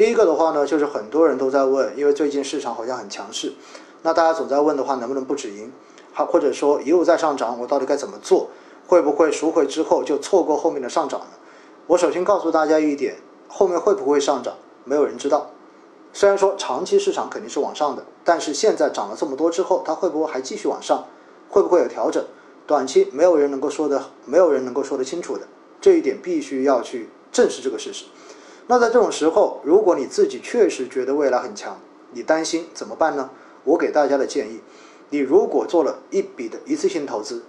[0.00, 3.52] 第一个的话呢，就是很多人都在问，因为最近市场好像很强势，
[4.00, 5.70] 那大家总在问的话，能不能不止盈？
[6.10, 8.48] 还或者说一路在上涨，我到底该怎么做？
[8.86, 11.26] 会不会赎回之后就错过后面的上涨呢？
[11.86, 15.50] 我首先告诉大家一点，后面会不会上涨，没有人知道。
[16.14, 21.04] 虽然说长期市场肯定是往上的，但是现在涨了这么多之后，它会不会还继续往上？
[21.50, 22.24] 会不会有调整？
[22.66, 25.46] 短期没有人能够说的，没有人能够说得清楚的。
[25.78, 28.06] 这一点必须要去正视这个事实。
[28.70, 31.76] 那在这种时候，如果你自己确实觉得未来很强，
[32.12, 33.28] 你担心怎么办呢？
[33.64, 34.60] 我给大家的建议，
[35.08, 37.42] 你如果做了一笔的一次性投资，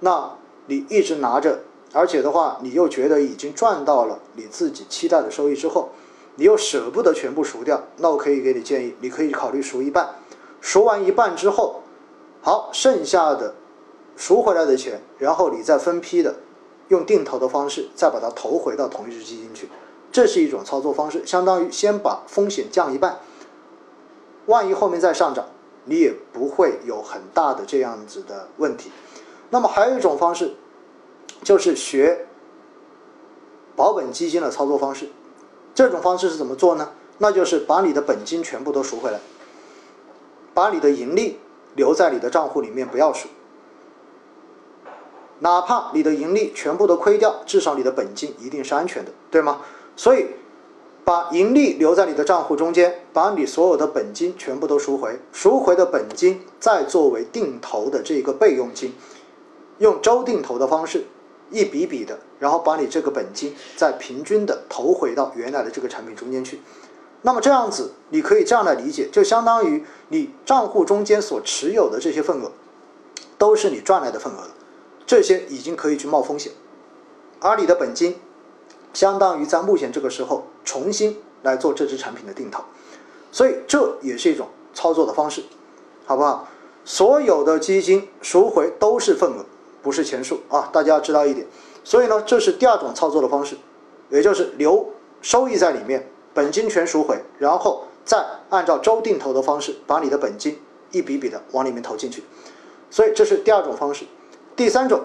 [0.00, 1.60] 那你一直拿着，
[1.92, 5.90] 而且的话，你又觉得已经赚到了你自己期待的收益之后。
[6.36, 10.16] 你又舍不得全部赎掉，那我可以给你建议，你可以考虑赎一半，
[10.62, 11.82] 赎完一半之后，
[12.40, 13.54] 好，剩下的
[14.16, 16.34] 赎回来的钱，然后你再分批的
[16.88, 19.68] 用定投的方式再把它投回到同一只基金去，
[20.14, 23.18] 这是一种操作方式，相当于先把风险降一半，
[24.46, 25.46] 万一后面再上涨，
[25.86, 28.92] 你也不会有很大的这样子的问题。
[29.50, 30.54] 那么还有一种方式，
[31.42, 32.28] 就是学
[33.74, 35.08] 保本基金的操作方式。
[35.74, 36.92] 这种方式是怎么做呢？
[37.18, 39.18] 那就是把你的本金全部都赎回来，
[40.54, 41.40] 把你的盈利
[41.74, 43.26] 留在你的账户里面不要赎，
[45.40, 49.62] 哪怕你的盈利全部都亏掉，至少你的本金一定是安全的，对吗？
[49.96, 50.26] 所以
[51.04, 58.94] 把盈利留在你的账户中间，把你所有的本金全部都赎回，赎回的本金再作为定投的这个备用金，
[59.78, 61.04] 用周定投的方式。
[61.50, 66.60] 一笔笔的，然后把你这个本金再平均的投回到原来的这个产品中间去。
[67.22, 72.50] 那么这样子，你可以这样来理解，就相当于你账户中间所持有的这些份额，
[73.38, 74.54] 都是你赚来的份额了。
[75.06, 76.50] 这些已经可以去冒风险，
[77.40, 78.16] 而你的本金，
[78.94, 82.64] 相当于在目前这个时候重新来做这支产品的定投。
[83.30, 85.42] 所以这也是一种操作的方式，
[86.06, 86.48] 好不好？
[86.86, 89.44] 所有的基金赎回都是份额。
[89.82, 91.46] 不是钱数啊，大家要知道一点。
[91.84, 93.54] 所以呢，这是第二种操作的方式，
[94.08, 100.58] 也就是留收益在里面，本金全赎回，然后再按照周定投的方式，把你的本金
[100.90, 102.24] 一笔笔的往里面投进去。
[102.90, 104.06] 所以这是第二种方式。
[104.56, 105.02] 第三种，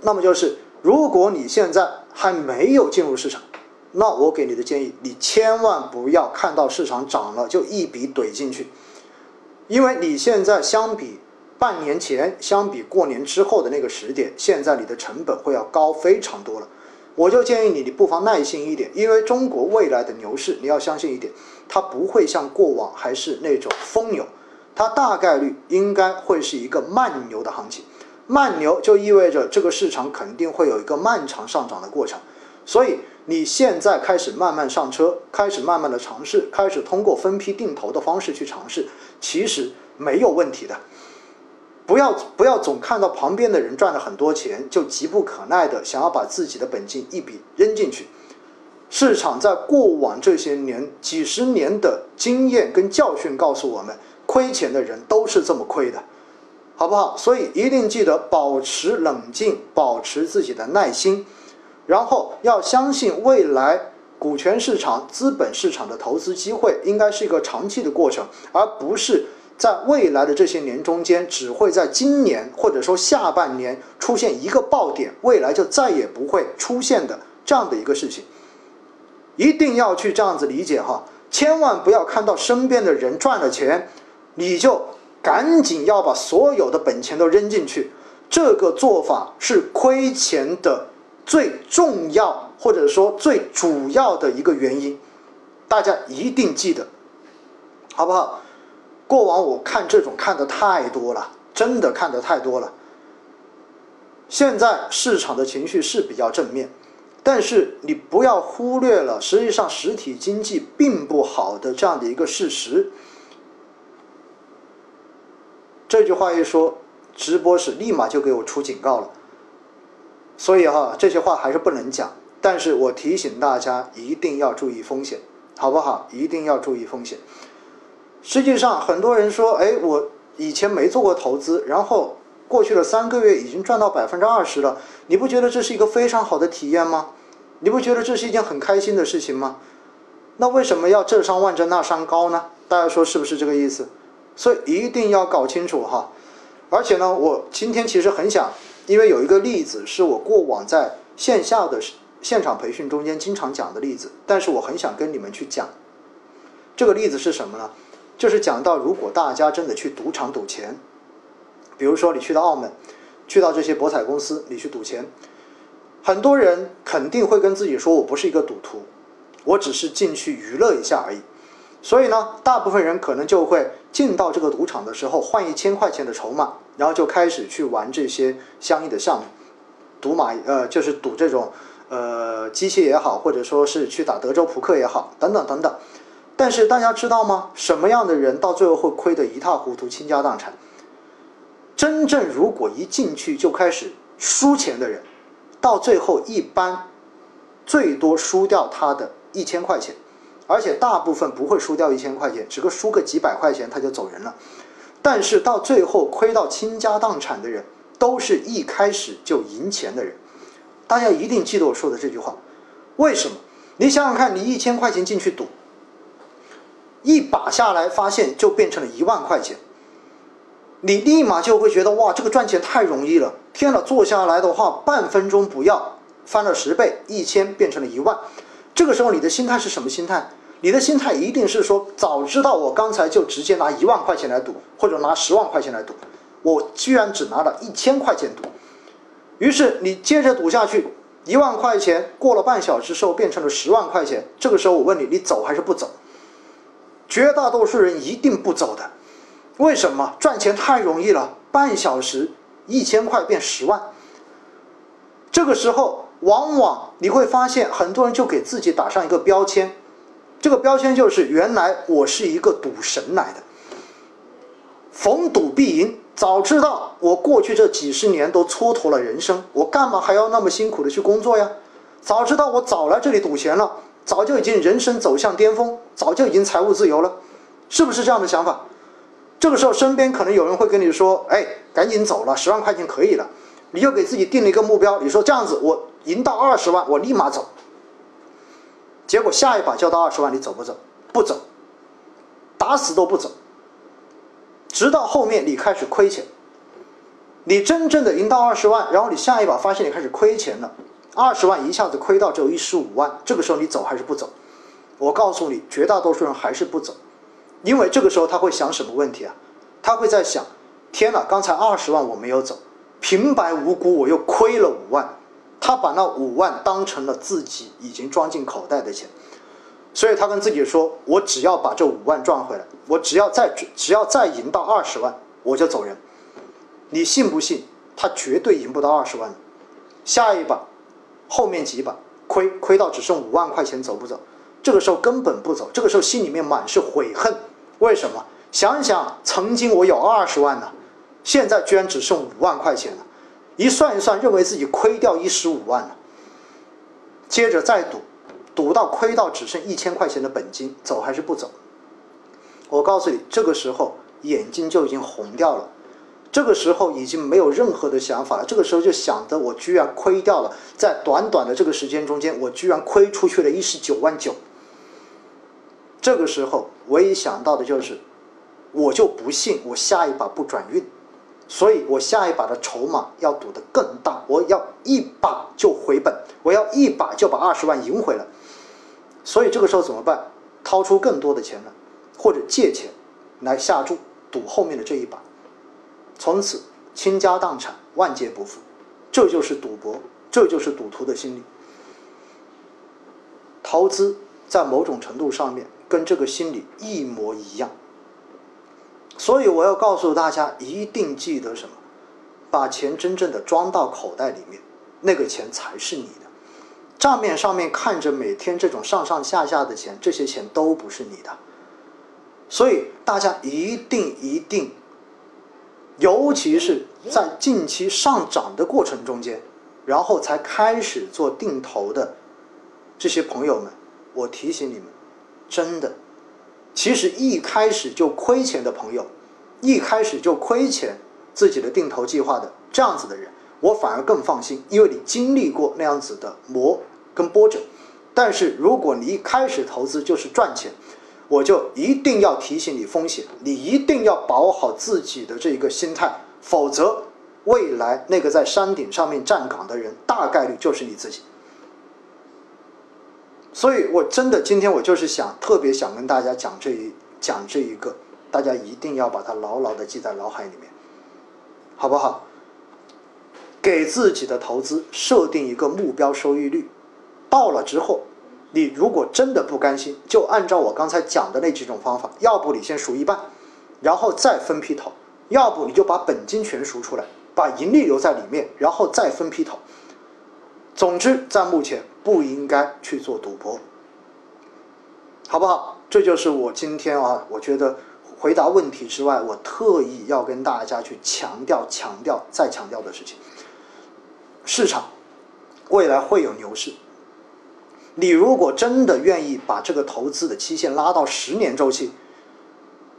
[0.00, 3.42] 那么就是如果你现在还没有进入市场，
[3.90, 8.68] 那我给你的建议，你千万不要看到市场涨了就一笔怼进去，
[9.66, 11.18] 因为你现在相比。
[11.58, 16.68] 半年前相比过年之后的那个时点，现在你的成本会要高非常多了。
[17.14, 21.32] 我就建议你，你不妨耐心一点，因为中国未来的牛市，你要相信一点，
[21.66, 24.26] 它不会像过往还是那种疯牛，
[24.74, 27.82] 它大概率应该会是一个慢牛的行情。
[28.26, 32.18] 慢牛就意味着这个市场肯定会有一个漫长上涨的过程。
[32.64, 38.86] 所以你现在开始慢慢上车，开始慢慢的尝试，开始通过分批定投的方式去尝试，
[39.20, 40.76] 其实没有问题的。
[41.86, 48.08] 不要不要总看到旁边的人赚了很多钱，就急不可耐的想要把自己的本金一笔扔进去。
[48.90, 56.02] 市场在过往这些年几十年的经验跟教训告诉我们，亏钱的人都是这么亏的，
[56.76, 57.16] 好不好？
[57.16, 61.26] 所以一定记得保持冷静，保持自己的耐心，
[61.86, 63.80] 然后要相信未来
[64.18, 69.26] 股权市场、资本市场的投资机会应该是一个长期的过程，而不是。
[69.58, 78.22] 在未来的这些年中间，只会在今年或者说下半年出现一个爆点，未来就再也不会出现的这样的一个事情，
[79.36, 83.88] 一定要去这样子理解哈，千万不要看到身边的人赚了钱，
[84.34, 84.88] 你就
[85.26, 87.90] 赶紧要把所有的本钱都扔进去，
[88.30, 90.86] 这个做法是亏钱的
[91.26, 94.96] 最重要或者说最主要的一个原因，
[95.66, 96.86] 大家一定记得，
[97.92, 98.40] 好不好？
[99.08, 102.72] 过往我看这种看的太多了，真的看的太多了。
[104.28, 106.70] 现在市场的情绪是比较正面，
[107.24, 112.92] 但是你不要忽略了，实际上实体经济并不好的这样的一个事实。
[115.88, 116.78] 这句话一说，
[117.14, 119.10] 直播室立马就给我出警告了。
[120.36, 122.12] 所以哈，这些话还是不能讲。
[122.40, 125.20] 但是我提醒大家，一定要注意风险，
[125.58, 126.08] 好不好？
[126.12, 127.18] 一定要注意风险。
[128.22, 132.16] 实际上，很多人说：“哎，我以前没做过投资，然后
[132.46, 134.78] 过去了三个月已经赚到百分之二十了。
[135.06, 137.10] 你不觉得这是一个非常好的体验吗？
[137.60, 139.56] 你不觉得这是一件很开心的事情吗？
[140.36, 142.46] 那为什么要这山万仞那山高呢？
[142.68, 143.88] 大家说是不是这个意思？
[144.36, 146.12] 所以一定要搞清楚哈。
[146.70, 148.52] 而且呢，我今天其实很想，
[148.86, 151.80] 因为有一个例子是我过往在线下的
[152.20, 155.68] 现场培训中间经常讲的例子，但是我很想跟你们去讲。
[156.76, 157.70] 这个例子是什么呢？
[158.18, 160.76] 就是讲到如果大家真的去赌场赌钱，
[161.78, 162.72] 比如说你去到澳门，
[163.28, 165.06] 去到这些博彩公司，你去赌钱，
[166.02, 168.82] 很多人肯定会跟自己说：“我不是一个赌徒，
[169.44, 171.20] 我只是进去娱乐一下而已。”
[171.86, 179.24] 所以呢，大部分人可能就会进到这个赌场的时候换一千块钱的筹码，然后就开始去玩这些相应的项目，
[180.00, 181.52] 赌马呃就是赌这种
[181.88, 185.72] 呃机械也好，或者说是去打德州扑克也好，等等等等。
[186.34, 187.50] 但是大家知道吗？
[187.54, 190.54] 什么样的人到最后会亏得一塌糊涂、倾家荡产？
[191.76, 195.04] 真正如果一进去就开始输钱的人，
[195.60, 196.88] 到最后一般
[197.64, 199.94] 最多输掉他的一千块钱。
[200.46, 204.34] 而且大部分不会输掉一千块钱，只个输个几百块钱他就走人了。
[205.02, 207.64] 但是到最后亏到倾家荡产的人，
[207.98, 210.14] 都是一开始就赢钱的人。
[210.86, 212.36] 大家一定记得我说的这句话。
[212.96, 213.36] 为什么？
[213.78, 215.46] 你想想看，你一千块钱进去赌，
[217.02, 219.56] 一把下来发现就变成了一万块钱，
[220.80, 223.34] 你立马就会觉得哇，这个赚钱太容易了！
[223.52, 228.18] 天呐，做下来的话，半分钟不要翻了十倍，一千变成了一万。
[228.76, 230.28] 这个时候你的心态是什么心态？
[230.60, 235.94] 你的心态一定是说，早知道我刚才就直接拿一万块钱来赌，或者拿十万块钱来赌，
[236.42, 238.42] 我居然只拿了一千块钱赌。
[239.38, 240.88] 于是你接着赌下去，
[241.24, 244.28] 一万块钱过了半小时之后变成了十万块钱。
[244.38, 245.90] 这个时候我问你，你走还是不走？
[247.08, 248.90] 绝大多数人一定不走的。
[249.56, 250.14] 为什么？
[250.20, 252.30] 赚钱太容易了，半小时
[252.66, 253.80] 一千块变十万。
[255.32, 256.05] 这个时候。
[256.20, 259.72] 往往你会发现，很多人就给自己打上一个标签，
[260.40, 263.42] 这个标签就是原来我是一个赌神来的，
[264.90, 265.98] 逢赌必赢。
[266.14, 271.50] 早知道我过去这几十年都蹉跎了人生，我干嘛还要那么辛苦的去工作呀？
[272.00, 273.70] 早知道我早来这里赌钱了，
[274.04, 277.12] 早就已经人生走向巅峰，早就已经财务自由了，
[277.68, 278.62] 是不是这样的想法？
[279.38, 283.28] 这个时候身边可能有人会跟你说：“哎，赶紧走了，十万块钱可以了。”
[283.72, 285.86] 你就给自己定了一个目标，你说这样子我。
[286.06, 287.50] 赢到二十万，我立马走。
[289.06, 290.76] 结果下一把交到二十万，你走不走？
[291.12, 291.42] 不走，
[292.58, 293.30] 打死都不走。
[294.68, 296.24] 直到后面你开始亏钱，
[297.44, 300.72] 你真正的赢到二十万，然后你下一把发现你开始亏钱了，
[301.14, 304.30] 二十万一下子亏到只有一十五万，这个时候你走还是不走？
[304.98, 306.94] 我告诉你，绝大多数人还是不走，
[307.62, 309.34] 因为这个时候他会想什么问题啊？
[309.82, 310.44] 他会在想：
[310.90, 312.58] 天哪，刚才二十万我没有走，
[313.00, 315.16] 平白无故我又亏了五万。
[315.60, 319.08] 他把那五万当成了自己已经装进口袋的钱，
[319.94, 325.96] 所以他跟自己说：“我只要把这五万赚回来，我只要再只要再赢到二十万，我就走人。”
[326.90, 327.64] 你信不信？
[327.96, 329.34] 他绝对赢不到二十万。
[330.04, 330.60] 下一把，
[331.28, 334.20] 后面几把亏亏到只剩五万块钱，走不走？
[334.62, 337.34] 这个时候根本不走，这个时候心里面满是悔恨。
[337.80, 338.24] 为什么？
[338.52, 340.70] 想想曾经我有二十万呢，
[341.24, 342.98] 现在居然只剩五万块钱了。
[343.56, 345.96] 一算一算，认为自己亏掉一十五万了。
[347.28, 348.02] 接着再赌，
[348.54, 351.50] 赌到亏到只剩一千块钱的本金，走还是不走？
[352.68, 355.68] 我告诉你，这个时候眼睛就已经红掉了，
[356.30, 358.44] 这个时候已经没有任何的想法了。
[358.44, 364.34] 这个时候就想着，我居然亏掉了，在短短的这个时间中间，我居然亏出去了一十九万九。
[366.00, 367.98] 这个时候唯一想到的就是，
[368.72, 370.84] 我就不信我下一把不转运。
[371.48, 376.12] 所以我下一把的筹码要赌得更大，我要一把就回本，
[376.42, 378.26] 我要一把就把二十万赢回来。
[379.24, 380.30] 所以这个时候怎么办？
[380.64, 381.72] 掏出更多的钱来，
[382.18, 382.90] 或者借钱
[383.40, 383.96] 来下注
[384.32, 385.22] 赌后面的这一把，
[386.18, 386.62] 从此
[386.94, 388.60] 倾家荡产，万劫不复。
[389.12, 390.00] 这就是赌博，
[390.30, 391.42] 这就是赌徒的心理。
[393.62, 394.16] 投资
[394.48, 397.70] 在某种程度上面跟这个心理一模一样。
[399.26, 401.74] 所以我要告诉大家，一定记得什么？
[402.48, 404.62] 把钱真正的装到口袋里面，
[405.00, 406.30] 那个钱才是你的。
[406.96, 411.30] 账面上面看着每天这种上上下下的钱，这些钱都不是你的。
[412.48, 414.70] 所以大家一定一定，
[415.98, 419.40] 尤其是在近期上涨的过程中间，
[419.84, 422.14] 然后才开始做定投的
[422.96, 423.72] 这些朋友们，
[424.14, 424.84] 我提醒你们，
[425.48, 425.94] 真的。
[426.76, 429.06] 其实一开始就亏钱的朋友，
[429.62, 430.98] 一开始就亏钱
[431.32, 433.30] 自己的定投计划的这样子的人，
[433.60, 436.78] 我反而更放心，因为你经历过那样子的磨
[437.14, 437.58] 跟波折。
[438.12, 440.70] 但是如果你一开始投资就是赚钱，
[441.28, 447.04] 我就一定要提醒你风险，你一定要把握好自己的这一个心态，否则
[447.44, 451.22] 未来那个在山顶上面站岗的人，大概率就是你自己。
[453.56, 457.96] 所以我真的今天我就是想特别想跟大家讲这一讲这一个，
[458.30, 460.70] 大家一定要把它牢牢的记在脑海里面，
[461.74, 462.26] 好不好？
[463.62, 466.68] 给自己的投资设定一个目标收益率，
[467.30, 468.02] 到了之后，
[468.52, 473.18] 你如果真的不甘心，就按照我刚才讲的那几种方法，要不你先赎一半，
[473.80, 474.90] 然后再分批投；
[475.30, 479.58] 要不你就把本金全赎出来，把盈利留在里面，然后再分批投。
[480.74, 483.58] 总之，在目前不应该去做赌博，
[485.26, 485.76] 好不好？
[485.90, 487.80] 这就是我今天啊，我觉得
[488.16, 493.16] 回答问题之外，我特意要跟大家去强调、强调、再强调的事情。
[494.44, 494.84] 市场
[495.70, 496.74] 未来会有牛市，
[497.96, 501.90] 你如果真的愿意把这个投资的期限拉到十年周期，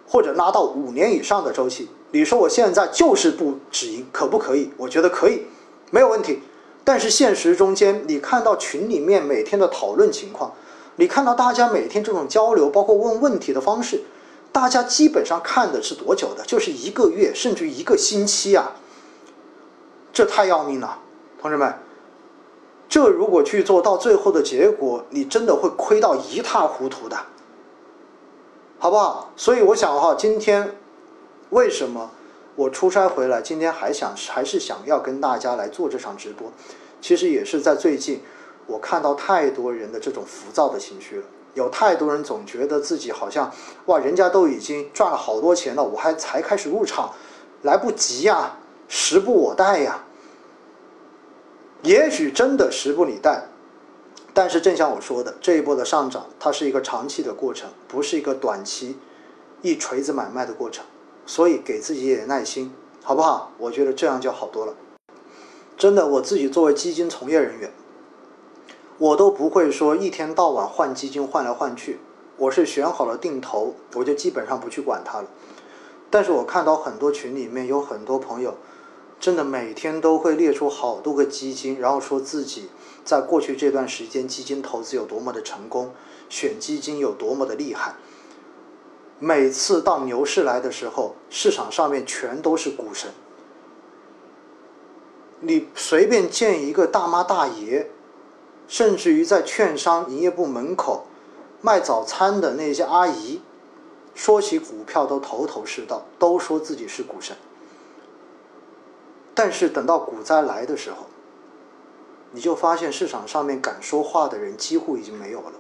[0.06, 4.74] 或者拉到五年以上的周期，你说我现在就是不止盈，可不可以？
[4.76, 5.44] 我觉得可以，
[5.92, 6.42] 没有问题。
[6.88, 10.54] 但是现实中间，你看到群里面每天的讨论情况，
[10.96, 14.06] 你看到大家每天这种交流，包括问问题的方式，
[14.54, 16.46] 大家基本上看的是多久的？
[16.46, 18.72] 就是一个月，甚至一个星期啊！
[20.14, 20.98] 这太要命了。
[21.42, 21.78] 同志们，
[22.88, 27.18] 这如果去做到最后的结果，你真的会亏到一塌糊涂的，
[28.80, 29.34] 好不好？
[29.36, 30.74] 所以我想哈，今天
[31.50, 32.12] 为什么
[32.58, 36.52] 我出差回来，今天还想还是想要跟大家来做这场直播，
[37.00, 38.22] 其实也是在最近，
[38.66, 41.24] 我看到太多人的这种浮躁的情绪了，
[41.54, 43.52] 有太多人总觉得自己好像
[43.86, 47.14] 哇，人家都已经赚了好多钱了，我还才开始入场，
[47.62, 50.04] 来不及呀，时不我待呀。
[51.84, 53.50] 也许真的时不你待，
[54.34, 58.98] 但是正像我说的，这一波的上涨，它是一个长期的过程，不是一个短期
[59.62, 60.84] 一锤子买卖的过程，
[61.28, 63.52] 所以给自己一点耐心，好不好？
[63.60, 64.74] 我觉得这样就好多了。
[65.78, 67.72] 真的，我自己作为基金从业人员，
[68.98, 72.00] 我都不会说一天到晚换基金换来换去，
[72.38, 75.28] 我是选好了定投，我就基本上不去管它了。
[76.10, 78.56] 但是我看到很多群里面有很多朋友。
[79.20, 82.70] 真的每天都会列出好多个基金，然后说自己
[83.04, 85.92] 在过去这段时间基金投资有多么的成功，
[86.30, 87.96] 选基金有多么的厉害。
[89.20, 93.12] 每次到牛市来的时候，市场上面全都是股神。
[95.40, 97.88] 你随便见一个大妈大爷，
[98.68, 101.08] 甚至于在券商营业部门口
[101.62, 103.42] 卖早餐的那些阿姨，
[104.14, 107.36] 说起股票都头头是道，都说自己是股神。
[109.34, 111.06] 但是等到股灾来的时候，
[112.32, 115.54] 你就发现市场上面敢说话的人几乎已经没有了。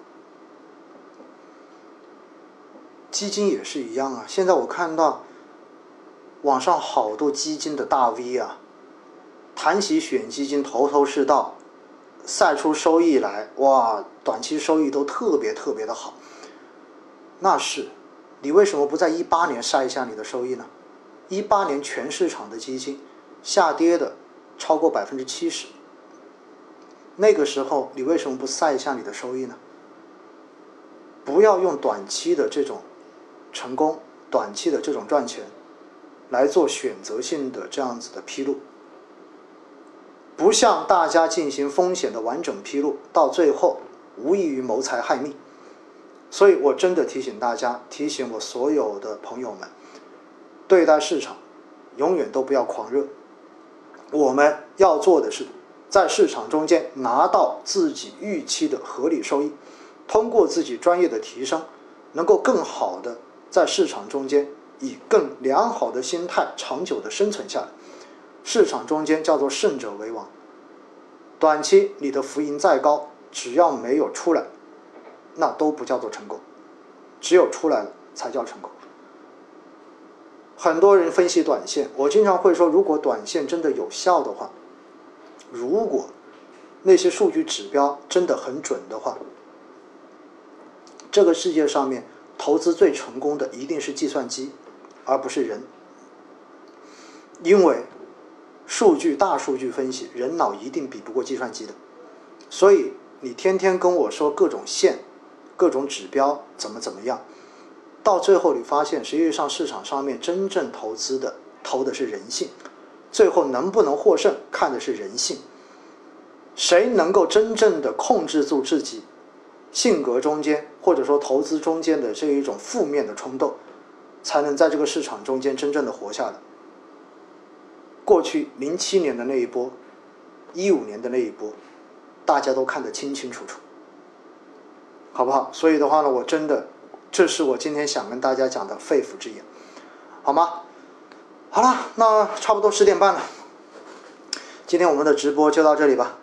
[3.10, 5.24] 基金也是一样啊，现在我看到
[6.42, 8.58] 网上好多基金的大 V 啊，
[9.56, 11.56] 谈起选基金头头是道，
[12.26, 16.14] 晒出收益来，哇，短期收益都特别特别的好。
[17.40, 17.88] 那是，
[18.42, 20.66] 你为什么不在一八年晒一下你的收益呢？
[21.30, 23.00] 一八年全市场的基金。
[23.44, 24.14] 下跌的
[24.58, 25.68] 超过百分之七十，
[27.16, 29.56] 那个时候你为什么不晒一下你的收益呢？
[31.24, 32.82] 不要用短期的这种
[33.58, 33.98] 成功、
[34.30, 35.44] 短期的这种赚钱
[36.30, 38.58] 来做选择性的这样子的披露，
[40.36, 43.80] 不向大家进行风险的完整披露，到最后
[44.16, 45.34] 无异于谋财害命。
[46.30, 49.68] 所以我真的提醒大家，提醒我所有的朋友们，
[50.68, 51.38] 对待市场
[51.96, 53.08] 永远都不要狂热。
[54.12, 55.48] 我们要做的是，
[55.90, 59.52] 在市场中间拿到自己预期的合理收益，
[60.08, 61.64] 通过自己专业的提升，
[62.14, 63.18] 能够更好的
[63.50, 64.48] 在市场中间
[64.80, 67.68] 以更良好的心态长久的生存下来。
[68.44, 70.27] 市场中间叫做胜者为王。
[71.39, 74.46] 短期你的浮盈再高，只要没有出来，
[75.36, 76.39] 那都不叫做成功，
[77.20, 78.72] 只有出来了才叫成功。
[80.56, 84.50] 很多人分析短线，我经常会说，如果短线真的有效的话，
[85.51, 86.08] 如果
[86.82, 89.18] 那些数据指标真的很准的话，
[91.12, 92.08] 这个世界上面
[92.48, 94.51] 投资最成功的一定是计算机，
[95.04, 95.63] 而不是人，
[97.44, 97.84] 因为
[98.66, 101.74] 数据大数据分析，人脑一定比不过计算机的，
[102.50, 105.00] 所以你天天跟我说各种线、
[105.58, 107.22] 各种指标怎么怎么样。
[108.01, 112.48] 到最后，你发现实际上市场上面真正投资的投的是人性，
[113.12, 115.39] 最后能不能获胜看的是人性。
[116.56, 119.01] 谁能够真正的控制住自己
[119.78, 123.54] 性格中间或者说投资中间的这一种负面的冲动，
[124.24, 126.34] 才能在这个市场中间真正的活下来。
[128.04, 129.72] 过去零七年的那一波，
[130.56, 131.54] 一五年的那一波，
[132.26, 133.60] 大家都看得清清楚楚。
[135.14, 135.52] 好不好？
[135.54, 136.66] 所以的话呢，我真的，
[137.12, 139.46] 这是我今天想跟大家讲的肺腑之言，
[140.24, 140.62] 好吗？
[141.52, 143.22] 好了，那差不多十点半了，
[144.66, 146.18] 今天我们的直播就到这里吧。